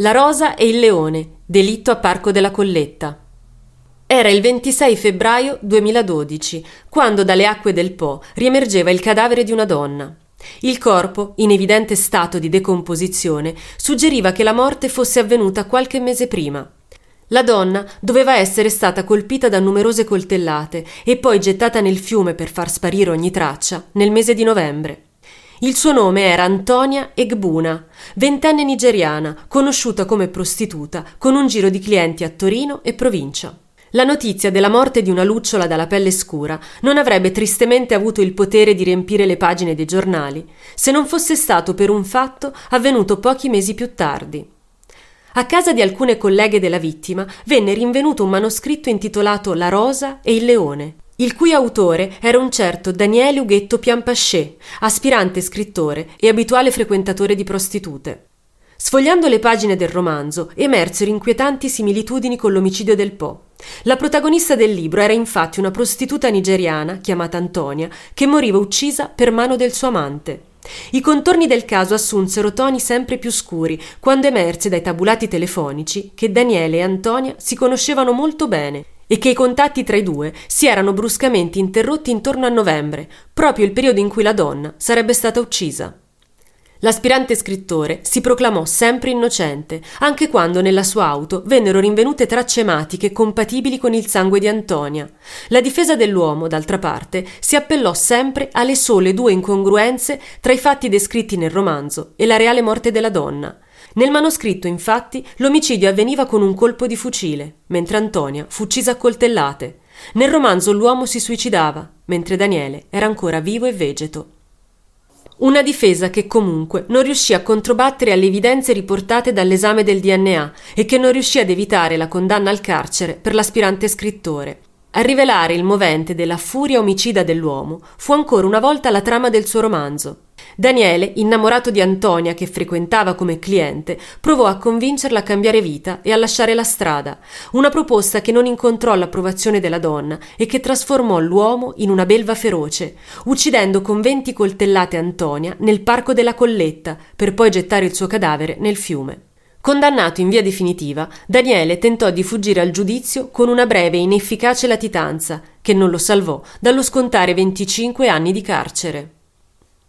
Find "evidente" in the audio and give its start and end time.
11.50-11.94